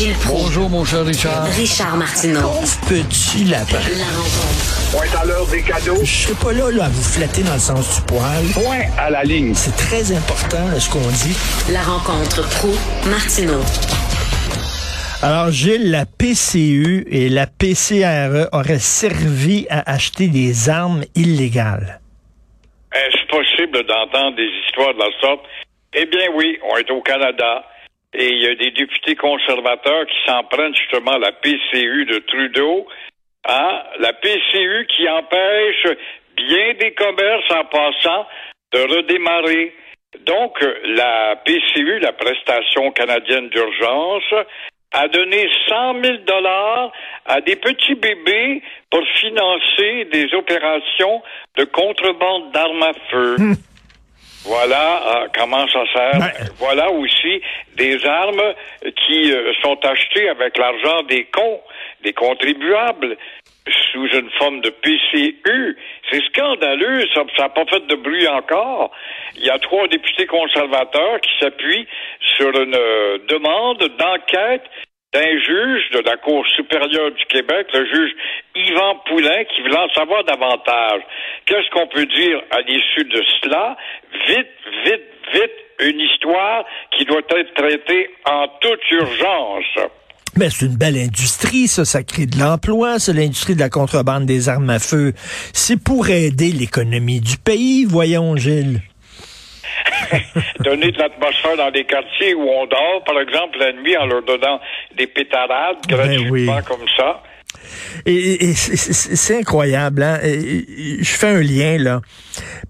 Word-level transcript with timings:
Gilles 0.00 0.14
Proulx. 0.14 0.44
Bonjour, 0.44 0.70
mon 0.70 0.82
cher 0.82 1.04
Richard. 1.04 1.44
Richard 1.44 1.94
Martineau. 1.94 2.48
petit 2.88 3.44
lapin. 3.44 3.84
La 3.98 4.08
rencontre. 4.16 4.96
Point 4.96 5.20
à 5.20 5.26
l'heure 5.26 5.46
des 5.48 5.60
cadeaux. 5.60 6.02
Je 6.02 6.10
serai 6.10 6.34
pas 6.42 6.52
là, 6.54 6.70
là 6.70 6.84
à 6.86 6.88
vous 6.88 7.02
flatter 7.02 7.42
dans 7.42 7.52
le 7.52 7.58
sens 7.58 7.96
du 7.96 8.06
poil. 8.06 8.42
Point 8.54 8.88
à 8.96 9.10
la 9.10 9.24
ligne. 9.24 9.54
C'est 9.54 9.76
très 9.76 10.10
important 10.16 10.64
là, 10.72 10.80
ce 10.80 10.88
qu'on 10.88 11.00
dit. 11.00 11.36
La 11.70 11.82
rencontre 11.82 12.48
pro 12.48 12.72
martineau 13.10 13.60
Alors, 15.20 15.50
Gilles, 15.50 15.90
la 15.90 16.06
PCU 16.06 17.04
et 17.10 17.28
la 17.28 17.46
PCRE 17.46 18.48
auraient 18.52 18.78
servi 18.78 19.66
à 19.68 19.92
acheter 19.92 20.28
des 20.28 20.70
armes 20.70 21.04
illégales. 21.14 22.00
Est-ce 22.94 23.26
possible 23.28 23.86
d'entendre 23.86 24.34
des 24.34 24.48
histoires 24.64 24.94
de 24.94 24.98
la 25.00 25.20
sorte? 25.20 25.44
Eh 25.92 26.06
bien 26.06 26.30
oui, 26.36 26.56
on 26.72 26.78
est 26.78 26.90
au 26.90 27.02
Canada 27.02 27.64
et 28.12 28.28
il 28.28 28.42
y 28.42 28.46
a 28.46 28.54
des 28.54 28.70
députés 28.72 29.14
conservateurs 29.14 30.06
qui 30.06 30.16
s'en 30.26 30.42
prennent 30.44 30.74
justement 30.74 31.12
à 31.12 31.18
la 31.18 31.32
PCU 31.32 32.04
de 32.06 32.18
Trudeau. 32.18 32.86
Hein? 33.46 33.82
La 34.00 34.12
PCU 34.12 34.86
qui 34.96 35.08
empêche 35.08 35.86
bien 36.36 36.74
des 36.80 36.92
commerces 36.92 37.50
en 37.50 37.64
passant 37.66 38.26
de 38.72 38.80
redémarrer. 38.80 39.74
Donc, 40.26 40.58
la 40.84 41.36
PCU, 41.44 42.00
la 42.00 42.12
prestation 42.12 42.90
canadienne 42.90 43.48
d'urgence, 43.48 44.34
a 44.92 45.06
donné 45.06 45.48
100 45.68 46.02
000 46.02 46.16
dollars 46.26 46.90
à 47.26 47.40
des 47.40 47.54
petits 47.54 47.94
bébés 47.94 48.60
pour 48.90 49.06
financer 49.20 50.08
des 50.12 50.34
opérations 50.34 51.22
de 51.56 51.64
contrebande 51.64 52.50
d'armes 52.50 52.82
à 52.82 52.92
feu. 53.08 53.36
Voilà 54.44 55.22
euh, 55.24 55.28
comment 55.36 55.66
ça 55.68 55.82
sert? 55.92 56.18
Ben- 56.18 56.32
Voilà 56.58 56.90
aussi 56.90 57.42
des 57.76 58.04
armes 58.06 58.54
qui 59.06 59.32
euh, 59.32 59.52
sont 59.62 59.78
achetées 59.84 60.28
avec 60.28 60.56
l'argent 60.58 61.02
des 61.08 61.24
cons, 61.24 61.60
des 62.02 62.12
contribuables, 62.12 63.16
sous 63.92 64.06
une 64.08 64.30
forme 64.38 64.60
de 64.62 64.70
PCU. 64.70 65.76
C'est 66.10 66.22
scandaleux, 66.32 67.04
ça 67.14 67.24
n'a 67.38 67.48
pas 67.50 67.64
fait 67.66 67.86
de 67.86 67.94
bruit 67.96 68.26
encore. 68.28 68.90
Il 69.36 69.44
y 69.44 69.50
a 69.50 69.58
trois 69.58 69.86
députés 69.88 70.26
conservateurs 70.26 71.20
qui 71.20 71.30
s'appuient 71.38 71.86
sur 72.36 72.48
une 72.48 72.74
euh, 72.74 73.18
demande 73.28 73.78
d'enquête 73.98 74.64
d'un 75.12 75.38
juge 75.40 75.90
de 75.92 75.98
la 76.06 76.16
Cour 76.18 76.46
supérieure 76.54 77.10
du 77.10 77.24
Québec, 77.26 77.66
le 77.74 77.84
juge 77.84 78.12
Yvan 78.54 78.94
Poulain, 79.08 79.44
qui 79.44 79.62
veut 79.62 79.76
en 79.76 79.88
savoir 79.90 80.22
davantage. 80.24 81.02
Qu'est-ce 81.46 81.68
qu'on 81.70 81.88
peut 81.88 82.06
dire 82.06 82.40
à 82.52 82.60
l'issue 82.60 83.04
de 83.04 83.22
cela? 83.42 83.76
Vite, 84.28 84.46
vite, 84.84 85.02
vite, 85.32 85.52
une 85.80 86.00
histoire 86.00 86.64
qui 86.96 87.04
doit 87.04 87.22
être 87.36 87.54
traitée 87.54 88.10
en 88.24 88.46
toute 88.60 88.90
urgence. 88.92 89.90
Mais 90.36 90.48
c'est 90.48 90.66
une 90.66 90.76
belle 90.76 90.96
industrie, 90.96 91.66
ça, 91.66 91.84
ça 91.84 92.04
crée 92.04 92.26
de 92.26 92.38
l'emploi, 92.38 93.00
c'est 93.00 93.12
l'industrie 93.12 93.56
de 93.56 93.60
la 93.60 93.68
contrebande 93.68 94.26
des 94.26 94.48
armes 94.48 94.70
à 94.70 94.78
feu. 94.78 95.12
C'est 95.52 95.82
pour 95.82 96.08
aider 96.08 96.52
l'économie 96.52 97.20
du 97.20 97.36
pays, 97.36 97.84
voyons, 97.84 98.36
Gilles. 98.36 98.80
Donner 100.60 100.90
de 100.90 100.98
l'atmosphère 100.98 101.56
dans 101.56 101.70
des 101.70 101.84
quartiers 101.84 102.34
où 102.34 102.42
on 102.42 102.66
dort, 102.66 103.04
par 103.04 103.20
exemple, 103.20 103.58
la 103.58 103.72
nuit, 103.72 103.96
en 103.96 104.06
leur 104.06 104.22
donnant 104.22 104.60
des 104.94 105.06
pétarades 105.06 105.78
Ben 105.88 105.96
gratuitement 105.96 106.56
oui. 106.56 106.64
comme 106.66 106.86
ça. 106.96 107.22
Et, 108.06 108.54
c'est- 108.54 109.38
incroyable, 109.38 110.02
hein? 110.02 110.18
Je 110.22 111.04
fais 111.04 111.28
un 111.28 111.40
lien, 111.40 111.78
là. 111.78 112.00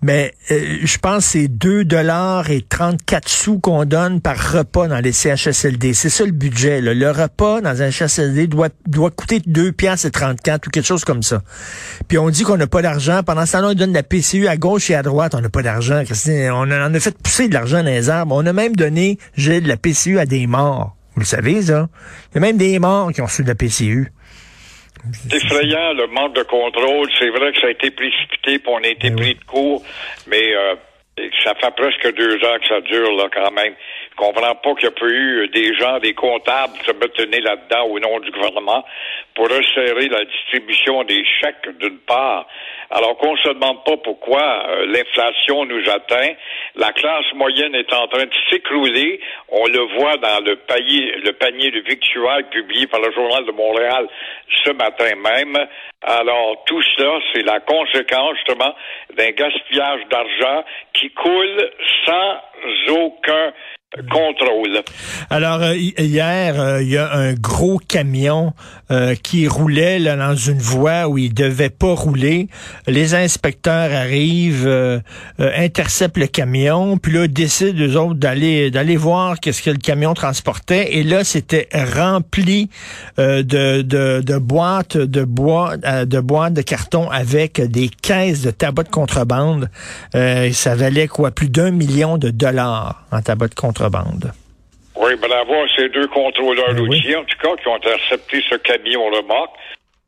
Mais 0.03 0.35
euh, 0.51 0.79
je 0.83 0.99
pense 0.99 1.25
que 1.27 1.31
c'est 1.33 1.49
2 1.49 1.85
dollars 1.85 2.51
et 2.51 2.63
34 2.63 3.29
sous 3.29 3.59
qu'on 3.59 3.85
donne 3.85 4.21
par 4.21 4.53
repas 4.53 4.89
dans 4.89 4.99
les 4.99 5.13
CHSLD. 5.13 5.93
C'est 5.95 6.09
ça 6.11 6.25
le 6.25 6.33
budget. 6.33 6.81
Le 6.81 7.11
repas 7.11 7.61
dans 7.61 7.83
un 7.83 7.91
CHSLD 7.91 8.47
doit, 8.47 8.69
doit 8.87 9.11
coûter 9.11 9.41
2 9.47 9.73
piastres 9.73 10.07
et 10.07 10.11
34 10.11 10.67
ou 10.67 10.71
quelque 10.71 10.87
chose 10.87 11.05
comme 11.05 11.23
ça. 11.23 11.43
Puis 12.09 12.19
on 12.19 12.31
dit 12.31 12.43
qu'on 12.43 12.57
n'a 12.57 12.67
pas 12.67 12.83
d'argent. 12.83 13.23
Pendant 13.23 13.47
ce 13.47 13.53
temps-là, 13.53 13.69
on 13.69 13.75
donne 13.75 13.93
la 13.93 14.03
PCU 14.03 14.49
à 14.49 14.57
gauche 14.57 14.91
et 14.91 14.95
à 14.95 15.03
droite. 15.03 15.35
On 15.35 15.41
n'a 15.41 15.51
pas 15.51 15.63
d'argent. 15.63 16.03
On, 16.27 16.71
on 16.71 16.95
a 16.95 17.01
fait 17.01 17.17
pousser 17.17 17.49
de 17.49 17.55
l'argent 17.55 17.79
dans 17.79 17.91
les 17.91 18.09
arbres. 18.11 18.35
On 18.35 18.47
a 18.47 18.53
même 18.53 18.75
donné, 18.77 19.19
j'ai 19.37 19.61
de 19.61 19.69
la 19.69 19.77
PCU 19.77 20.19
à 20.19 20.27
des 20.27 20.47
morts. 20.47 20.97
Vous 21.15 21.21
le 21.21 21.27
savez, 21.27 21.61
ça? 21.63 21.89
Il 22.33 22.37
y 22.37 22.39
a 22.39 22.41
même 22.41 22.57
des 22.57 22.79
morts 22.79 23.13
qui 23.13 23.21
ont 23.21 23.27
reçu 23.27 23.43
de 23.43 23.49
la 23.49 23.55
PCU. 23.55 24.13
C'est 25.13 25.37
effrayant, 25.37 25.93
le 25.95 26.07
manque 26.09 26.35
de 26.35 26.43
contrôle. 26.43 27.09
C'est 27.19 27.31
vrai 27.31 27.53
que 27.53 27.61
ça 27.61 27.67
a 27.69 27.71
été 27.71 27.91
précipité, 27.91 28.59
puis 28.59 28.69
on 28.69 28.83
a 28.83 28.89
été 28.89 29.11
Ben 29.11 29.17
pris 29.17 29.35
de 29.35 29.45
court, 29.45 29.83
mais 30.27 30.55
euh, 30.55 30.75
ça 31.45 31.55
fait 31.55 31.75
presque 31.75 32.15
deux 32.15 32.37
ans 32.37 32.59
que 32.61 32.69
ça 32.69 32.81
dure, 32.83 33.13
là, 33.13 33.29
quand 33.33 33.51
même. 33.53 33.75
Comprends 34.21 34.55
pas 34.55 34.75
qu'il 34.75 34.87
n'y 34.87 34.95
a 34.95 35.01
pas 35.01 35.07
eu 35.07 35.49
des 35.49 35.75
gens, 35.77 35.99
des 35.99 36.13
comptables, 36.13 36.75
se 36.85 37.23
nez 37.23 37.41
là-dedans 37.41 37.87
au 37.87 37.99
nom 37.99 38.21
du 38.21 38.31
gouvernement 38.31 38.85
pour 39.35 39.49
resserrer 39.49 40.09
la 40.09 40.27
distribution 40.27 41.05
des 41.05 41.25
chèques, 41.41 41.79
d'une 41.79 41.99
part. 42.01 42.47
Alors 42.91 43.17
qu'on 43.17 43.35
se 43.39 43.49
demande 43.49 43.83
pas 43.83 43.97
pourquoi 43.97 44.43
euh, 44.43 44.85
l'inflation 44.89 45.65
nous 45.65 45.89
atteint. 45.89 46.35
La 46.75 46.93
classe 46.93 47.33
moyenne 47.35 47.75
est 47.75 47.91
en 47.95 48.09
train 48.09 48.27
de 48.27 48.35
s'écrouler. 48.51 49.21
On 49.49 49.67
le 49.67 49.81
voit 49.99 50.19
dans 50.19 50.45
le 50.45 50.57
panier, 50.57 51.13
le 51.25 51.33
panier 51.33 51.71
de 51.71 51.81
victuailles 51.81 52.45
publié 52.51 52.87
par 52.89 53.01
le 53.01 53.11
Journal 53.13 53.47
de 53.47 53.53
Montréal 53.53 54.07
ce 54.67 54.71
matin 54.73 55.15
même. 55.17 55.67
Alors, 56.03 56.63
tout 56.67 56.83
cela, 56.83 57.21
c'est 57.33 57.43
la 57.43 57.61
conséquence, 57.61 58.37
justement, 58.37 58.75
d'un 59.17 59.31
gaspillage 59.31 60.03
d'argent 60.11 60.65
qui 60.93 61.11
coule 61.11 61.71
sans 62.05 62.41
aucun 62.89 63.53
contrôle. 64.11 64.83
Alors 65.31 65.63
euh, 65.63 65.77
hi- 65.77 65.95
hier, 65.99 66.61
euh, 66.61 66.81
il 66.83 66.91
y 66.91 66.97
a 66.97 67.13
un 67.13 67.35
gros 67.35 67.79
camion 67.79 68.53
euh, 68.93 69.17
qui 69.17 69.49
roulait 69.49 69.99
là, 69.99 70.17
dans 70.17 70.37
une 70.37 70.59
voie 70.59 71.09
où 71.09 71.19
il 71.19 71.35
devait 71.35 71.71
pas 71.71 71.93
rouler. 71.95 72.47
Les 72.87 73.15
inspecteurs 73.15 73.93
arrivent, 73.93 74.69
interceptent 75.39 76.19
le 76.19 76.27
camion, 76.29 76.99
puis 76.99 77.13
là 77.13 77.27
décident 77.27 77.79
eux 77.81 77.97
autres 77.97 78.15
d'aller 78.15 78.71
d'aller 78.71 78.97
voir 78.97 79.41
qu'est-ce 79.41 79.63
que 79.63 79.71
le 79.71 79.79
camion 79.79 80.15
transportait. 80.15 80.95
Et 80.97 81.03
là, 81.03 81.25
c'était 81.25 81.69
rempli 81.97 82.71
de, 83.19 83.43
de, 83.83 84.39
boîtes 84.39 84.97
de 84.97 85.25
bois, 85.25 85.77
de 85.77 86.21
boîtes 86.21 86.55
de 86.55 86.63
carton 86.63 87.09
avec 87.11 87.61
des 87.61 87.89
caisses 87.89 88.43
de 88.43 88.51
tabac 88.51 88.85
de 88.85 88.89
contrebande. 88.89 89.69
Ça 90.13 90.75
valait 90.75 91.09
quoi, 91.09 91.31
plus 91.31 91.49
d'un 91.49 91.71
million 91.71 92.19
de 92.19 92.31
dollars 92.31 93.03
en 93.11 93.21
tabac 93.23 93.49
de 93.49 93.55
contrebande. 93.55 93.80
Oui, 94.97 95.17
bravo 95.17 95.55
à 95.55 95.67
ces 95.77 95.89
deux 95.89 96.09
contrôleurs 96.09 96.75
Ben 96.75 96.81
oui. 96.81 96.97
routiers, 96.97 97.17
en 97.17 97.25
tout 97.25 97.39
cas, 97.39 97.57
qui 97.57 97.69
ont 97.69 97.77
intercepté 97.77 98.43
ce 98.49 98.57
camion 98.57 99.05
remorque 99.07 99.57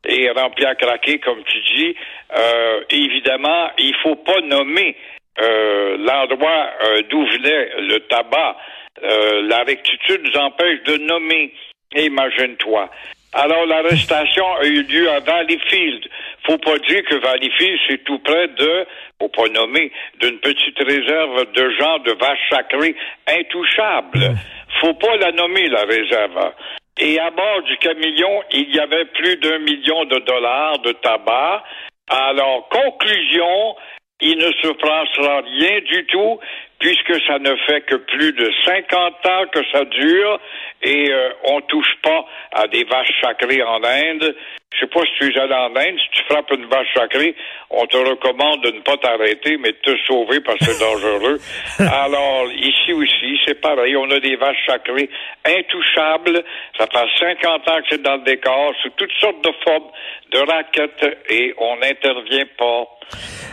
et 0.05 0.29
rempli 0.31 0.65
à 0.65 0.75
craquer, 0.75 1.19
comme 1.19 1.43
tu 1.45 1.57
dis. 1.75 1.95
Euh, 2.37 2.81
évidemment, 2.89 3.69
il 3.77 3.95
faut 4.03 4.15
pas 4.15 4.41
nommer 4.41 4.95
euh, 5.41 5.97
l'endroit 5.97 6.69
euh, 6.83 7.01
d'où 7.09 7.25
venait 7.25 7.69
le 7.81 7.99
tabac. 8.07 8.57
La 9.01 9.63
rectitude 9.63 10.21
nous 10.23 10.39
empêche 10.39 10.83
de 10.83 10.97
nommer. 10.97 11.51
Imagine-toi. 11.95 12.89
Alors, 13.33 13.65
l'arrestation 13.65 14.45
a 14.57 14.65
eu 14.65 14.83
lieu 14.83 15.09
à 15.09 15.19
Valleyfield. 15.19 16.07
Faut 16.45 16.57
pas 16.59 16.77
dire 16.77 17.03
que 17.05 17.15
Valleyfield, 17.15 17.79
c'est 17.87 18.03
tout 18.03 18.19
près 18.19 18.47
de, 18.47 18.85
faut 19.19 19.29
pas 19.29 19.47
nommer, 19.49 19.91
d'une 20.19 20.39
petite 20.39 20.77
réserve 20.77 21.51
de 21.51 21.69
gens 21.79 21.99
de 21.99 22.11
vaches 22.11 22.49
sacrées 22.51 22.95
intouchables. 23.27 24.35
Faut 24.81 24.93
pas 24.93 25.15
la 25.17 25.31
nommer, 25.31 25.67
la 25.67 25.83
réserve. 25.83 26.53
Et 26.99 27.19
à 27.19 27.31
bord 27.31 27.63
du 27.63 27.77
camion, 27.77 28.43
il 28.51 28.75
y 28.75 28.79
avait 28.79 29.05
plus 29.05 29.37
d'un 29.37 29.59
million 29.59 30.05
de 30.05 30.19
dollars 30.19 30.79
de 30.79 30.91
tabac. 30.91 31.63
Alors, 32.09 32.69
conclusion, 32.69 33.75
il 34.21 34.37
ne 34.37 34.51
se 34.61 34.67
passera 34.73 35.41
rien 35.41 35.79
du 35.81 36.05
tout 36.05 36.39
puisque 36.79 37.21
ça 37.25 37.39
ne 37.39 37.55
fait 37.67 37.81
que 37.81 37.95
plus 37.95 38.33
de 38.33 38.51
50 38.65 39.25
ans 39.25 39.45
que 39.51 39.59
ça 39.71 39.85
dure 39.85 40.39
et 40.81 41.11
euh, 41.11 41.29
on 41.45 41.61
touche 41.61 41.95
pas 42.01 42.25
à 42.51 42.67
des 42.67 42.83
vaches 42.83 43.13
sacrées 43.21 43.63
en 43.63 43.83
Inde. 43.83 44.35
Je 44.73 44.79
sais 44.79 44.87
pas 44.87 45.01
si 45.01 45.11
tu 45.19 45.31
es 45.31 45.39
allé 45.39 45.53
en 45.53 45.75
Inde, 45.75 45.99
si 45.99 46.09
tu 46.11 46.23
frappes 46.25 46.51
une 46.51 46.65
vache 46.65 46.91
sacrée, 46.95 47.35
on 47.69 47.85
te 47.85 47.97
recommande 47.97 48.63
de 48.63 48.71
ne 48.71 48.79
pas 48.81 48.97
t'arrêter, 48.97 49.57
mais 49.57 49.71
de 49.71 49.77
te 49.83 49.95
sauver 50.07 50.39
parce 50.41 50.57
que 50.57 50.65
c'est 50.65 50.79
dangereux. 50.79 51.37
Alors, 51.79 52.47
ici 52.51 52.91
aussi, 52.91 53.39
c'est 53.45 53.61
pareil, 53.61 53.95
on 53.95 54.09
a 54.09 54.19
des 54.19 54.35
vaches 54.35 54.65
sacrées 54.65 55.09
intouchables. 55.45 56.43
Ça 56.77 56.87
fait 56.87 57.07
50 57.19 57.69
ans 57.69 57.81
que 57.81 57.87
c'est 57.91 58.01
dans 58.01 58.15
le 58.15 58.23
décor, 58.23 58.73
sous 58.81 58.89
toutes 58.97 59.13
sortes 59.19 59.43
de 59.43 59.51
formes 59.63 59.91
de 60.31 60.39
raquettes, 60.39 61.19
et 61.29 61.53
on 61.59 61.77
n'intervient 61.77 62.47
pas. 62.57 62.87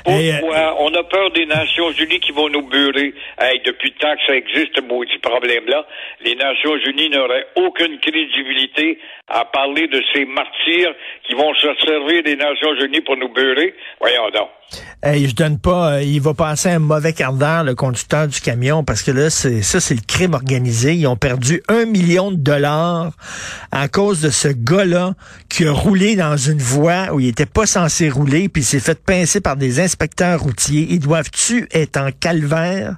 Et, 0.06 0.32
euh, 0.32 0.38
Pourquoi? 0.40 0.76
On 0.80 0.94
a 0.94 1.02
peur 1.04 1.30
des 1.32 1.44
Nations 1.44 1.90
Unies 1.90 2.20
qui 2.20 2.32
vont 2.32 2.48
nous 2.48 2.62
burer. 2.62 3.09
Hey, 3.38 3.60
depuis 3.64 3.90
le 3.90 4.00
temps 4.00 4.14
que 4.14 4.26
ça 4.26 4.36
existe, 4.36 4.76
ce 4.76 4.80
maudit 4.82 5.18
problème-là, 5.18 5.86
les 6.24 6.34
Nations 6.34 6.76
Unies 6.86 7.10
n'auraient 7.10 7.46
aucune 7.56 7.98
crédibilité 8.00 8.98
à 9.28 9.44
parler 9.44 9.86
de 9.88 10.02
ces 10.12 10.24
martyrs 10.24 10.94
qui 11.26 11.34
vont 11.34 11.54
se 11.54 11.68
servir 11.86 12.22
des 12.22 12.36
Nations 12.36 12.74
Unies 12.74 13.00
pour 13.00 13.16
nous 13.16 13.28
beurrer. 13.28 13.74
Voyons 14.00 14.30
donc. 14.30 14.48
Je 15.02 15.34
donne 15.34 15.58
pas, 15.58 15.94
euh, 15.94 16.02
il 16.02 16.20
va 16.20 16.34
passer 16.34 16.68
un 16.68 16.78
mauvais 16.78 17.12
quart 17.12 17.32
d'heure, 17.32 17.64
le 17.64 17.74
conducteur 17.74 18.28
du 18.28 18.40
camion, 18.40 18.84
parce 18.84 19.02
que 19.02 19.10
là, 19.10 19.30
c'est 19.30 19.62
ça, 19.62 19.80
c'est 19.80 19.94
le 19.94 20.02
crime 20.06 20.34
organisé. 20.34 20.94
Ils 20.94 21.06
ont 21.06 21.16
perdu 21.16 21.62
un 21.68 21.86
million 21.86 22.30
de 22.30 22.36
dollars 22.36 23.12
à 23.72 23.88
cause 23.88 24.20
de 24.20 24.30
ce 24.30 24.48
gars-là 24.48 25.14
qui 25.48 25.66
a 25.66 25.72
roulé 25.72 26.16
dans 26.16 26.36
une 26.36 26.58
voie 26.58 27.12
où 27.12 27.20
il 27.20 27.28
était 27.28 27.46
pas 27.46 27.66
censé 27.66 28.10
rouler, 28.10 28.48
puis 28.48 28.62
s'est 28.62 28.80
fait 28.80 29.02
pincer 29.02 29.40
par 29.40 29.56
des 29.56 29.80
inspecteurs 29.80 30.40
routiers. 30.40 30.86
Ils 30.90 31.00
doivent-tu 31.00 31.66
être 31.72 31.96
en 31.96 32.10
calvaire, 32.12 32.96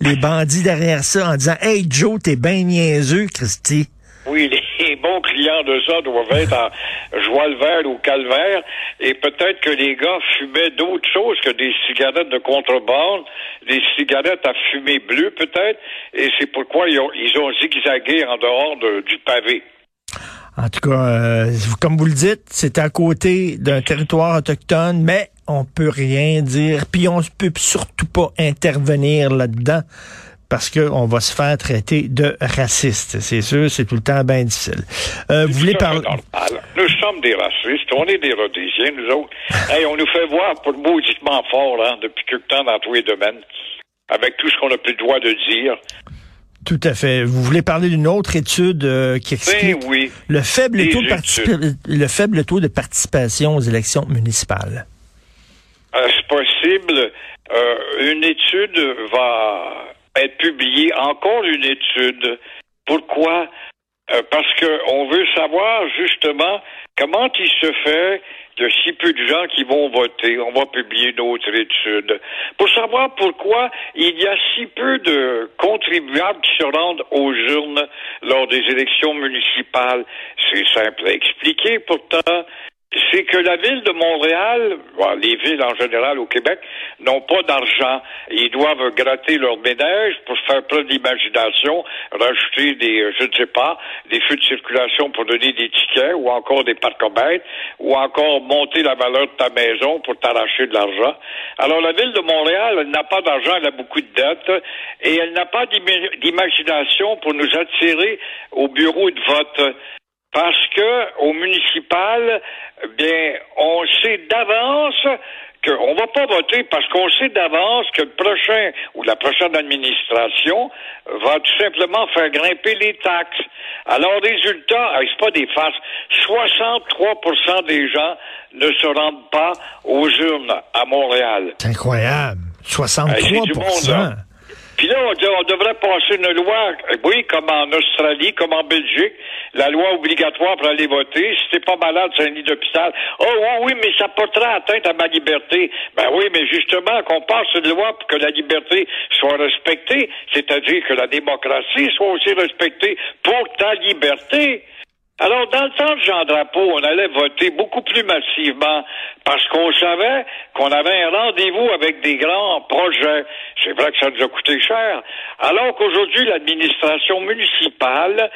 les 0.00 0.16
bandits 0.16 0.62
derrière 0.62 1.04
ça, 1.04 1.30
en 1.30 1.36
disant 1.36 1.56
Hey 1.60 1.86
Joe, 1.88 2.18
t'es 2.22 2.36
bien 2.36 2.62
niaiseux, 2.64 3.26
Christy? 3.32 3.88
Oui, 4.26 4.48
les 4.80 4.96
bons 4.96 5.20
clients 5.20 5.62
de 5.64 5.80
ça 5.86 6.00
doivent 6.02 6.32
être 6.32 6.52
en 6.54 7.20
joie 7.22 7.46
le 7.48 7.56
vert 7.56 7.86
ou 7.86 7.98
calvaire. 7.98 8.62
Et 9.00 9.14
peut-être 9.14 9.60
que 9.60 9.70
les 9.70 9.96
gars 9.96 10.18
fumaient 10.38 10.70
d'autres 10.70 11.08
choses 11.12 11.36
que 11.44 11.50
des 11.50 11.72
cigarettes 11.86 12.30
de 12.30 12.38
contrebande, 12.38 13.24
des 13.68 13.80
cigarettes 13.96 14.44
à 14.46 14.52
fumée 14.70 14.98
bleue 14.98 15.30
peut-être. 15.36 15.78
Et 16.14 16.30
c'est 16.38 16.50
pourquoi 16.52 16.88
ils 16.88 16.98
ont, 16.98 17.10
ils 17.14 17.38
ont 17.38 17.50
zigzagué 17.60 18.24
en 18.24 18.36
dehors 18.38 18.76
de- 18.78 19.02
du 19.06 19.18
pavé. 19.18 19.62
En 20.56 20.68
tout 20.68 20.88
cas, 20.88 20.96
euh, 20.96 21.50
comme 21.80 21.96
vous 21.96 22.04
le 22.06 22.12
dites, 22.14 22.44
c'est 22.48 22.78
à 22.78 22.88
côté 22.88 23.56
d'un 23.58 23.82
territoire 23.82 24.38
autochtone, 24.38 25.02
mais 25.02 25.28
on 25.46 25.64
peut 25.64 25.88
rien 25.88 26.42
dire, 26.42 26.86
puis 26.90 27.08
on 27.08 27.20
peut 27.38 27.52
surtout 27.56 28.06
pas 28.06 28.30
intervenir 28.38 29.30
là-dedans 29.30 29.82
parce 30.48 30.70
qu'on 30.70 31.06
va 31.06 31.20
se 31.20 31.34
faire 31.34 31.56
traiter 31.58 32.06
de 32.08 32.36
raciste. 32.40 33.20
C'est 33.20 33.40
sûr, 33.40 33.70
c'est 33.70 33.86
tout 33.86 33.96
le 33.96 34.02
temps 34.02 34.22
bien 34.24 34.44
difficile. 34.44 34.84
Euh, 35.30 35.46
vous 35.46 35.58
voulez 35.58 35.74
parler... 35.74 36.00
Nous 36.76 36.88
sommes 37.00 37.20
des 37.22 37.34
racistes, 37.34 37.90
on 37.96 38.04
est 38.04 38.18
des 38.18 38.32
rhodésiens, 38.32 38.92
nous 38.96 39.14
autres. 39.16 39.30
hey, 39.70 39.84
on 39.86 39.96
nous 39.96 40.06
fait 40.06 40.26
voir 40.26 40.54
pour 40.62 40.74
mauditement 40.74 41.42
fort 41.50 41.84
hein, 41.84 41.96
depuis 42.02 42.24
quelque 42.26 42.46
temps 42.48 42.64
dans 42.64 42.78
tous 42.78 42.92
les 42.92 43.02
domaines, 43.02 43.40
avec 44.08 44.36
tout 44.36 44.48
ce 44.48 44.56
qu'on 44.60 44.68
n'a 44.68 44.78
plus 44.78 44.92
le 44.92 44.98
droit 44.98 45.18
de 45.18 45.34
dire. 45.50 45.76
Tout 46.64 46.80
à 46.84 46.94
fait. 46.94 47.24
Vous 47.24 47.42
voulez 47.42 47.62
parler 47.62 47.88
d'une 47.88 48.06
autre 48.06 48.36
étude 48.36 48.84
euh, 48.84 49.18
qui 49.18 49.34
explique 49.34 49.80
Ben 49.80 49.88
oui. 49.88 50.10
le 50.28 50.40
faible 50.40 50.88
taux 50.88 51.02
de 51.02 51.74
le 51.86 52.06
faible 52.06 52.44
taux 52.44 52.60
de 52.60 52.68
participation 52.68 53.56
aux 53.56 53.60
élections 53.60 54.06
municipales. 54.08 54.86
Possible. 56.34 57.12
Euh, 57.52 58.12
une 58.12 58.24
étude 58.24 58.76
va 59.12 59.94
être 60.16 60.36
publiée, 60.38 60.92
encore 60.94 61.44
une 61.44 61.64
étude. 61.64 62.40
Pourquoi? 62.86 63.48
Euh, 64.12 64.20
parce 64.32 64.52
qu'on 64.58 65.08
veut 65.10 65.24
savoir 65.36 65.88
justement 65.96 66.60
comment 66.98 67.30
il 67.38 67.48
se 67.48 67.72
fait 67.84 68.20
de 68.56 68.68
si 68.68 68.92
peu 68.94 69.12
de 69.12 69.26
gens 69.28 69.46
qui 69.54 69.62
vont 69.62 69.90
voter. 69.90 70.40
On 70.40 70.50
va 70.50 70.66
publier 70.66 71.10
une 71.10 71.20
autre 71.20 71.54
étude. 71.54 72.20
Pour 72.58 72.68
savoir 72.70 73.14
pourquoi 73.14 73.70
il 73.94 74.20
y 74.20 74.26
a 74.26 74.36
si 74.54 74.66
peu 74.66 74.98
de 74.98 75.50
contribuables 75.56 76.40
qui 76.40 76.56
se 76.58 76.64
rendent 76.64 77.04
aux 77.12 77.32
urnes 77.32 77.86
lors 78.22 78.48
des 78.48 78.62
élections 78.70 79.14
municipales. 79.14 80.04
C'est 80.50 80.66
simple 80.74 81.06
à 81.06 81.12
expliquer 81.12 81.78
pourtant 81.78 82.44
c'est 83.10 83.24
que 83.24 83.38
la 83.38 83.56
ville 83.56 83.82
de 83.82 83.92
Montréal, 83.92 84.78
les 85.20 85.36
villes 85.36 85.62
en 85.62 85.74
général 85.74 86.18
au 86.18 86.26
Québec, 86.26 86.58
n'ont 87.00 87.20
pas 87.22 87.42
d'argent. 87.42 88.02
Ils 88.30 88.50
doivent 88.50 88.94
gratter 88.94 89.38
leur 89.38 89.58
ménage 89.58 90.14
pour 90.26 90.38
faire 90.46 90.62
preuve 90.66 90.86
d'imagination, 90.86 91.84
rajouter 92.12 92.74
des, 92.76 93.00
euh, 93.00 93.12
je 93.18 93.26
ne 93.26 93.32
sais 93.32 93.46
pas, 93.46 93.78
des 94.10 94.20
feux 94.22 94.36
de 94.36 94.42
circulation 94.42 95.10
pour 95.10 95.24
donner 95.24 95.52
des 95.52 95.70
tickets, 95.70 96.14
ou 96.14 96.28
encore 96.30 96.64
des 96.64 96.74
parcomètres, 96.74 97.44
ou 97.78 97.94
encore 97.94 98.40
monter 98.42 98.82
la 98.82 98.94
valeur 98.94 99.26
de 99.26 99.36
ta 99.36 99.50
maison 99.50 100.00
pour 100.00 100.18
t'arracher 100.18 100.66
de 100.66 100.74
l'argent. 100.74 101.16
Alors 101.58 101.80
la 101.80 101.92
ville 101.92 102.12
de 102.12 102.20
Montréal, 102.20 102.76
elle 102.80 102.90
n'a 102.90 103.04
pas 103.04 103.20
d'argent, 103.22 103.54
elle 103.56 103.66
a 103.66 103.70
beaucoup 103.70 104.00
de 104.00 104.12
dettes, 104.14 104.62
et 105.02 105.16
elle 105.16 105.32
n'a 105.32 105.46
pas 105.46 105.66
d'ima- 105.66 106.16
d'imagination 106.22 107.16
pour 107.18 107.34
nous 107.34 107.48
attirer 107.56 108.18
au 108.52 108.68
bureau 108.68 109.10
de 109.10 109.20
vote. 109.26 109.76
Parce 110.34 110.66
que 110.74 111.20
au 111.20 111.32
municipal, 111.32 112.42
bien, 112.98 113.34
on 113.56 113.84
sait 114.02 114.20
d'avance 114.28 115.06
qu'on 115.64 115.94
va 115.94 116.06
pas 116.08 116.26
voter 116.26 116.64
parce 116.64 116.86
qu'on 116.88 117.08
sait 117.10 117.28
d'avance 117.30 117.86
que 117.94 118.02
le 118.02 118.10
prochain 118.10 118.72
ou 118.94 119.02
la 119.04 119.16
prochaine 119.16 119.56
administration 119.56 120.70
va 121.06 121.38
tout 121.38 121.58
simplement 121.58 122.06
faire 122.08 122.30
grimper 122.30 122.74
les 122.74 122.94
taxes. 122.98 123.40
Alors, 123.86 124.20
résultat, 124.22 125.00
hey, 125.00 125.08
c'est 125.08 125.24
pas 125.24 125.30
des 125.30 125.46
farces. 125.54 125.76
63% 126.26 127.66
des 127.66 127.88
gens 127.88 128.16
ne 128.54 128.66
se 128.72 128.86
rendent 128.86 129.30
pas 129.30 129.52
aux 129.84 130.08
urnes 130.08 130.54
à 130.74 130.84
Montréal. 130.84 131.54
C'est 131.58 131.68
incroyable. 131.68 132.40
63 132.64 134.24
on, 134.96 135.42
devrait 135.44 135.74
passer 135.74 136.16
une 136.16 136.32
loi, 136.32 136.72
oui, 137.04 137.24
comme 137.24 137.48
en 137.50 137.70
Australie, 137.70 138.32
comme 138.34 138.52
en 138.52 138.64
Belgique, 138.64 139.12
la 139.54 139.68
loi 139.70 139.92
obligatoire 139.94 140.56
pour 140.56 140.68
aller 140.68 140.86
voter. 140.86 141.36
Si 141.36 141.50
t'es 141.50 141.60
pas 141.60 141.76
malade, 141.76 142.10
c'est 142.16 142.24
un 142.24 142.30
lit 142.30 142.42
d'hôpital. 142.42 142.92
Oh 143.18 143.24
oui, 143.24 143.64
oui, 143.64 143.72
mais 143.82 143.92
ça 143.98 144.08
portera 144.08 144.54
atteinte 144.54 144.86
à 144.86 144.92
ma 144.92 145.06
liberté. 145.06 145.70
Ben 145.96 146.08
oui, 146.12 146.24
mais 146.32 146.46
justement, 146.46 147.02
qu'on 147.02 147.20
passe 147.22 147.46
une 147.54 147.68
loi 147.68 147.96
pour 147.98 148.06
que 148.06 148.16
la 148.16 148.30
liberté 148.30 148.86
soit 149.10 149.36
respectée, 149.36 150.10
c'est-à-dire 150.32 150.84
que 150.86 150.94
la 150.94 151.06
démocratie 151.06 151.90
soit 151.96 152.12
aussi 152.12 152.32
respectée 152.34 152.96
pour 153.22 153.48
ta 153.58 153.74
liberté. 153.74 154.64
Alors, 155.20 155.46
dans 155.46 155.62
le 155.62 155.70
temps 155.70 155.94
de 155.94 156.00
Jean 156.00 156.24
Drapeau, 156.24 156.72
on 156.74 156.82
allait 156.82 157.06
voter 157.06 157.50
beaucoup 157.50 157.82
plus 157.82 158.02
massivement 158.02 158.84
parce 159.24 159.46
qu'on 159.46 159.72
savait 159.74 160.26
qu'on 160.54 160.72
avait 160.72 161.02
un 161.04 161.10
rendez-vous 161.10 161.70
avec 161.72 162.00
des 162.00 162.16
grands 162.16 162.62
projets. 162.62 163.24
C'est 163.62 163.74
vrai 163.74 163.92
que 163.92 163.98
ça 164.00 164.10
nous 164.10 164.24
a 164.24 164.28
coûté 164.28 164.58
cher. 164.58 165.02
Alors 165.38 165.76
qu'aujourd'hui, 165.76 166.24
l'administration 166.24 167.20
municipale, 167.20 168.28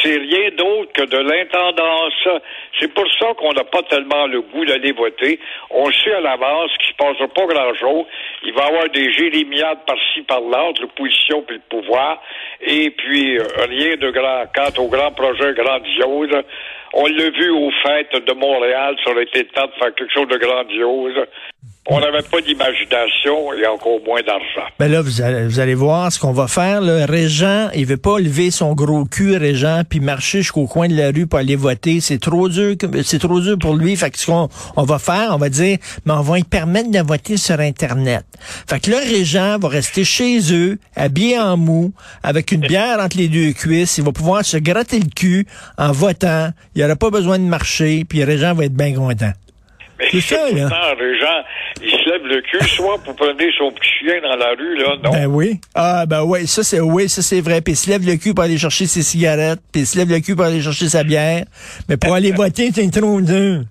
c'est 0.00 0.16
rien 0.16 0.50
d'autre 0.56 0.92
que 0.92 1.04
de 1.04 1.18
l'intendance. 1.18 2.40
C'est 2.80 2.92
pour 2.94 3.06
ça 3.18 3.34
qu'on 3.34 3.52
n'a 3.52 3.64
pas 3.64 3.82
tellement 3.82 4.26
le 4.26 4.40
goût 4.40 4.64
d'aller 4.64 4.92
voter. 4.92 5.38
On 5.70 5.90
sait 5.90 6.14
à 6.14 6.20
l'avance 6.20 6.70
qu'il 6.78 6.88
ne 6.88 7.14
se 7.14 7.14
passera 7.14 7.28
pas 7.28 7.46
grand-chose. 7.46 8.06
Il 8.44 8.54
va 8.54 8.64
y 8.64 8.68
avoir 8.68 8.88
des 8.88 9.12
jérémiades 9.12 9.84
par-ci, 9.86 10.22
par-là, 10.22 10.64
entre 10.64 10.82
l'opposition 10.82 11.44
et 11.48 11.52
le 11.52 11.60
pouvoir. 11.68 12.22
Et 12.62 12.90
puis, 12.90 13.38
euh, 13.38 13.44
rien 13.68 13.96
de 13.96 14.10
grand. 14.10 14.44
Quant 14.54 14.82
aux 14.82 14.88
grands 14.88 15.12
projets 15.12 15.52
grandioses, 15.52 16.21
on 16.94 17.06
l'a 17.06 17.30
vu 17.30 17.50
aux 17.50 17.70
fêtes 17.84 18.14
de 18.24 18.32
Montréal, 18.34 18.96
ça 19.04 19.10
aurait 19.10 19.24
été 19.24 19.40
le 19.40 19.48
temps 19.48 19.66
de 19.66 19.72
faire 19.72 19.94
quelque 19.94 20.12
chose 20.12 20.28
de 20.28 20.36
grandiose. 20.36 21.26
On 21.86 21.98
n'avait 21.98 22.22
pas 22.22 22.40
d'imagination 22.40 23.52
et 23.54 23.66
encore 23.66 23.98
moins 24.06 24.22
d'argent. 24.22 24.68
Ben 24.78 24.88
là, 24.88 25.02
vous 25.02 25.20
allez, 25.20 25.46
vous 25.46 25.58
allez 25.58 25.74
voir 25.74 26.12
ce 26.12 26.20
qu'on 26.20 26.32
va 26.32 26.46
faire. 26.46 26.80
Le 26.80 27.04
Régent, 27.04 27.70
il 27.74 27.86
veut 27.86 27.96
pas 27.96 28.20
lever 28.20 28.52
son 28.52 28.72
gros 28.74 29.04
cul, 29.04 29.36
Régent, 29.36 29.82
puis 29.88 29.98
marcher 29.98 30.38
jusqu'au 30.38 30.68
coin 30.68 30.86
de 30.86 30.96
la 30.96 31.10
rue 31.10 31.26
pour 31.26 31.40
aller 31.40 31.56
voter. 31.56 31.98
C'est 32.00 32.20
trop 32.20 32.48
dur, 32.48 32.76
c'est 33.02 33.18
trop 33.18 33.40
dur 33.40 33.58
pour 33.58 33.74
lui. 33.74 33.96
Fait 33.96 34.10
que 34.10 34.18
ce 34.20 34.26
qu'on 34.26 34.48
on 34.76 34.84
va 34.84 35.00
faire, 35.00 35.30
on 35.32 35.38
va 35.38 35.48
dire, 35.48 35.78
mais 36.06 36.12
on 36.12 36.20
va 36.20 36.36
lui 36.36 36.44
permettre 36.44 36.92
de 36.92 37.00
voter 37.00 37.36
sur 37.36 37.58
Internet. 37.58 38.24
Fait 38.68 38.78
que 38.78 38.88
le 38.88 38.98
Régent 38.98 39.58
va 39.58 39.68
rester 39.68 40.04
chez 40.04 40.38
eux, 40.54 40.78
habillé 40.94 41.40
en 41.40 41.56
mou, 41.56 41.92
avec 42.22 42.52
une 42.52 42.60
bière 42.60 43.00
entre 43.00 43.16
les 43.16 43.26
deux 43.26 43.52
cuisses. 43.54 43.98
Il 43.98 44.04
va 44.04 44.12
pouvoir 44.12 44.44
se 44.44 44.56
gratter 44.56 45.00
le 45.00 45.10
cul 45.10 45.48
en 45.78 45.90
votant. 45.90 46.50
Il 46.76 46.84
aura 46.84 46.94
pas 46.94 47.10
besoin 47.10 47.40
de 47.40 47.44
marcher, 47.44 48.04
puis 48.08 48.20
le 48.20 48.26
Régent 48.26 48.54
va 48.54 48.66
être 48.66 48.76
bien 48.76 48.94
content. 48.94 49.32
C'est 50.10 50.20
ça, 50.20 50.50
là. 50.50 50.68
pourtant, 50.68 50.94
les 51.00 51.18
ils 51.80 51.90
se 51.90 52.10
lèvent 52.10 52.26
le 52.26 52.42
cul, 52.42 52.64
soit 52.68 52.98
pour 53.04 53.14
promener 53.14 53.50
son 53.56 53.70
petit 53.72 53.88
chien 54.00 54.20
dans 54.22 54.36
la 54.36 54.50
rue, 54.50 54.76
là, 54.76 54.96
non. 55.02 55.10
Ben 55.10 55.26
oui. 55.26 55.60
Ah 55.74 56.06
ben 56.06 56.22
oui, 56.24 56.46
ça 56.46 56.62
c'est 56.62 56.80
oui, 56.80 57.08
ça 57.08 57.22
c'est 57.22 57.40
vrai. 57.40 57.60
Puis 57.60 57.74
il 57.74 57.76
se 57.76 57.90
lève 57.90 58.06
le 58.06 58.16
cul 58.16 58.34
pour 58.34 58.44
aller 58.44 58.58
chercher 58.58 58.86
ses 58.86 59.02
cigarettes, 59.02 59.60
puis 59.72 59.82
il 59.82 59.86
se 59.86 59.96
lève 59.96 60.10
le 60.10 60.20
cul 60.20 60.34
pour 60.34 60.44
aller 60.44 60.60
chercher 60.60 60.88
sa 60.88 61.04
bière. 61.04 61.44
Mais 61.88 61.96
pour 61.96 62.14
aller 62.14 62.32
voter, 62.32 62.70
c'est 62.74 62.90
trop 62.90 63.20
dur. 63.20 63.62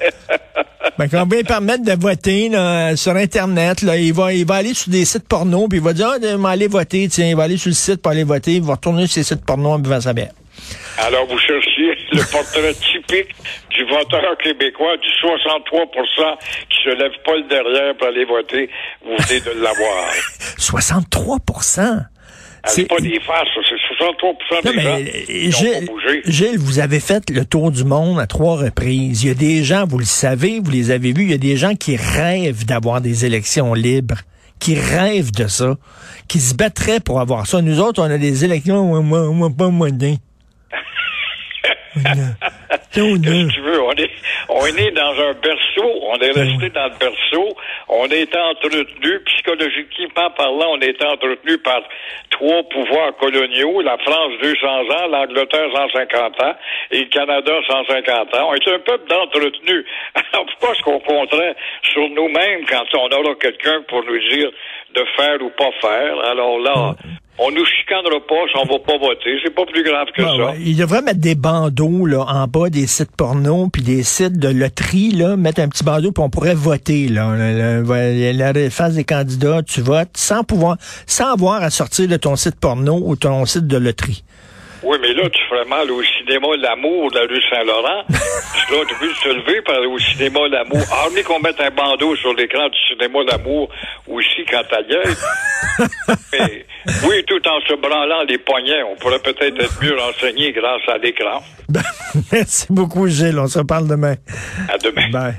Ben, 0.98 1.08
qu'on 1.08 1.24
va 1.24 1.36
lui 1.36 1.44
permettre 1.44 1.84
de 1.84 1.92
voter 1.92 2.48
là, 2.48 2.94
sur 2.94 3.14
Internet, 3.16 3.80
là, 3.82 3.96
il 3.96 4.12
va 4.12 4.32
il 4.34 4.46
va 4.46 4.56
aller 4.56 4.74
sur 4.74 4.90
des 4.90 5.04
sites 5.04 5.26
porno, 5.26 5.66
puis 5.68 5.78
il 5.78 5.84
va 5.84 5.92
dire 5.92 6.08
ah, 6.14 6.18
vais 6.18 6.48
aller 6.48 6.66
voter, 6.66 7.08
tiens, 7.08 7.28
il 7.28 7.36
va 7.36 7.44
aller 7.44 7.56
sur 7.56 7.68
le 7.68 7.74
site 7.74 8.02
pour 8.02 8.12
aller 8.12 8.24
voter, 8.24 8.56
il 8.56 8.62
va 8.62 8.74
retourner 8.74 9.06
sur 9.06 9.14
ses 9.14 9.22
sites 9.22 9.44
porno 9.44 9.70
en 9.70 9.78
buvant 9.78 10.00
sa 10.00 10.12
bière. 10.12 10.32
Alors, 10.98 11.26
vous 11.26 11.38
cherchiez 11.38 11.94
le 12.12 12.22
portrait 12.30 12.74
typique 12.74 13.34
du 13.70 13.84
voteur 13.84 14.36
québécois, 14.42 14.96
du 14.98 15.08
63% 15.08 16.38
qui 16.68 16.78
se 16.84 16.90
lève 16.90 17.12
pas 17.24 17.36
le 17.36 17.48
derrière 17.48 17.96
pour 17.96 18.08
aller 18.08 18.24
voter. 18.24 18.68
Vous 19.04 19.16
venez 19.18 19.40
de 19.40 19.50
l'avoir. 19.62 20.12
63 20.58 21.38
Ah, 22.62 22.68
C'est 22.68 22.84
pas 22.84 23.00
des 23.00 23.18
farces, 23.20 23.48
ça, 23.54 23.60
c'est 23.68 23.96
63 23.96 24.60
Non, 24.64 24.72
des 24.72 24.80
gens 24.80 24.92
mais 25.02 25.24
qui 25.24 25.44
n'ont 25.44 25.50
Gilles, 25.50 25.86
pas 25.86 25.92
bougé. 25.92 26.22
Gilles, 26.26 26.58
vous 26.58 26.78
avez 26.78 27.00
fait 27.00 27.30
le 27.30 27.44
tour 27.44 27.70
du 27.70 27.84
monde 27.84 28.20
à 28.20 28.26
trois 28.26 28.56
reprises. 28.56 29.22
Il 29.22 29.28
y 29.28 29.30
a 29.30 29.34
des 29.34 29.64
gens, 29.64 29.86
vous 29.86 29.98
le 29.98 30.04
savez, 30.04 30.60
vous 30.62 30.70
les 30.70 30.90
avez 30.90 31.12
vus, 31.12 31.22
il 31.24 31.30
y 31.30 31.34
a 31.34 31.38
des 31.38 31.56
gens 31.56 31.74
qui 31.74 31.96
rêvent 31.96 32.66
d'avoir 32.66 33.00
des 33.00 33.24
élections 33.24 33.72
libres, 33.72 34.18
qui 34.58 34.74
rêvent 34.78 35.32
de 35.32 35.46
ça, 35.46 35.76
qui 36.28 36.40
se 36.40 36.54
battraient 36.54 37.00
pour 37.00 37.20
avoir 37.20 37.46
ça. 37.46 37.62
Nous 37.62 37.80
autres, 37.80 38.02
on 38.02 38.10
a 38.10 38.18
des 38.18 38.44
élections, 38.44 38.92
on 38.92 39.02
moi, 39.02 39.22
moi, 39.30 39.48
pas 39.56 39.68
moyen. 39.68 40.16
Qu'est-ce 42.92 43.18
que 43.18 43.52
tu 43.52 43.60
veux? 43.60 43.82
On 43.82 43.92
est, 43.92 44.10
on 44.48 44.66
est 44.66 44.72
né 44.72 44.90
dans 44.92 45.10
un 45.10 45.32
berceau, 45.34 45.90
on 46.02 46.16
est 46.18 46.30
resté 46.30 46.70
dans 46.70 46.86
le 46.86 46.98
berceau, 46.98 47.56
on 47.88 48.06
est 48.06 48.36
entretenu, 48.36 49.20
psychologiquement 49.26 50.30
parlant, 50.36 50.74
on 50.76 50.80
est 50.80 51.02
entretenu 51.02 51.58
par 51.58 51.82
trois 52.30 52.62
pouvoirs 52.64 53.16
coloniaux, 53.16 53.80
la 53.82 53.98
France 53.98 54.32
200 54.40 54.66
ans, 54.66 55.06
l'Angleterre 55.08 55.68
150 55.74 56.42
ans 56.42 56.54
et 56.92 57.00
le 57.00 57.08
Canada 57.08 57.52
150 57.68 58.34
ans. 58.34 58.50
On 58.50 58.54
est 58.54 58.68
un 58.68 58.78
peuple 58.78 59.08
d'entretenu. 59.08 59.84
Alors 60.32 60.46
pourquoi 60.46 60.74
est-ce 60.74 60.82
qu'on 60.82 61.00
compterait 61.00 61.56
sur 61.92 62.08
nous-mêmes 62.08 62.66
quand 62.68 62.84
on 62.94 63.08
aura 63.08 63.34
quelqu'un 63.34 63.82
pour 63.88 64.04
nous 64.04 64.18
dire 64.30 64.50
de 64.94 65.04
faire 65.16 65.42
ou 65.42 65.50
pas 65.50 65.70
faire? 65.80 66.18
Alors 66.24 66.58
là, 66.58 66.94
on 67.42 67.50
nous 67.50 67.64
chicanera 67.64 68.20
pas 68.28 68.34
si 68.50 68.56
on 68.62 68.66
va 68.70 68.78
pas 68.80 68.98
voter. 68.98 69.38
C'est 69.42 69.54
pas 69.54 69.64
plus 69.66 69.82
grave 69.82 70.08
que 70.14 70.22
ça. 70.22 70.36
ouais. 70.52 70.58
Il 70.60 70.76
devrait 70.76 71.00
mettre 71.02 71.20
des 71.20 71.34
bandeaux 71.34 72.04
là, 72.06 72.20
en 72.28 72.46
bas 72.46 72.68
des 72.70 72.86
sites 72.86 73.16
porno 73.16 73.68
puis 73.72 73.82
des 73.82 74.02
sites 74.02 74.38
de 74.38 74.48
loterie, 74.48 75.12
là, 75.12 75.36
mettre 75.36 75.60
un 75.60 75.68
petit 75.68 75.82
bandeau 75.84 76.12
puis 76.12 76.22
on 76.22 76.28
pourrait 76.30 76.54
voter. 76.54 77.08
Là, 77.08 77.34
le- 77.36 77.82
la 78.32 78.52
la 78.52 78.70
face 78.70 78.94
des 78.94 79.04
candidats, 79.04 79.62
tu 79.62 79.80
votes 79.80 80.16
sans 80.16 80.44
pouvoir, 80.44 80.76
sans 81.06 81.32
avoir 81.32 81.62
à 81.62 81.70
sortir 81.70 82.06
de 82.08 82.16
ton 82.16 82.36
site 82.36 82.56
porno 82.60 83.00
ou 83.02 83.16
ton 83.16 83.44
site 83.46 83.66
de 83.66 83.76
loterie. 83.78 84.22
Oui, 84.82 84.96
mais 85.00 85.12
là, 85.12 85.28
tu 85.28 85.40
ferais 85.48 85.64
mal 85.66 85.90
au 85.90 86.02
cinéma 86.02 86.48
L'Amour 86.58 87.10
de 87.10 87.18
la 87.18 87.26
rue 87.26 87.42
Saint-Laurent. 87.50 88.02
Parce 88.08 88.64
que 88.66 88.74
là, 88.74 88.80
tu 88.88 88.94
peux 88.94 89.12
te 89.12 89.28
lever 89.28 89.60
par 89.62 89.80
au 89.80 89.98
cinéma 89.98 90.48
L'Amour. 90.48 90.80
Hormis 90.90 91.22
qu'on 91.22 91.40
mette 91.40 91.60
un 91.60 91.70
bandeau 91.70 92.16
sur 92.16 92.32
l'écran 92.34 92.68
du 92.68 92.78
cinéma 92.88 93.18
L'Amour 93.28 93.70
aussi 94.08 94.44
quand 94.50 94.62
gueule. 94.88 95.14
mais 96.32 96.64
oui, 97.04 97.24
tout 97.26 97.46
en 97.46 97.60
se 97.60 97.74
branlant 97.74 98.22
les 98.28 98.38
poignets, 98.38 98.82
on 98.82 98.96
pourrait 98.96 99.18
peut-être 99.18 99.60
être 99.60 99.82
mieux 99.82 99.96
renseigné 99.98 100.52
grâce 100.52 100.88
à 100.88 100.98
l'écran. 100.98 101.42
Merci 102.32 102.66
beaucoup, 102.70 103.06
Gilles. 103.06 103.38
On 103.38 103.48
se 103.48 103.60
parle 103.60 103.86
demain. 103.86 104.14
À 104.68 104.78
demain. 104.78 105.10
Bye. 105.10 105.34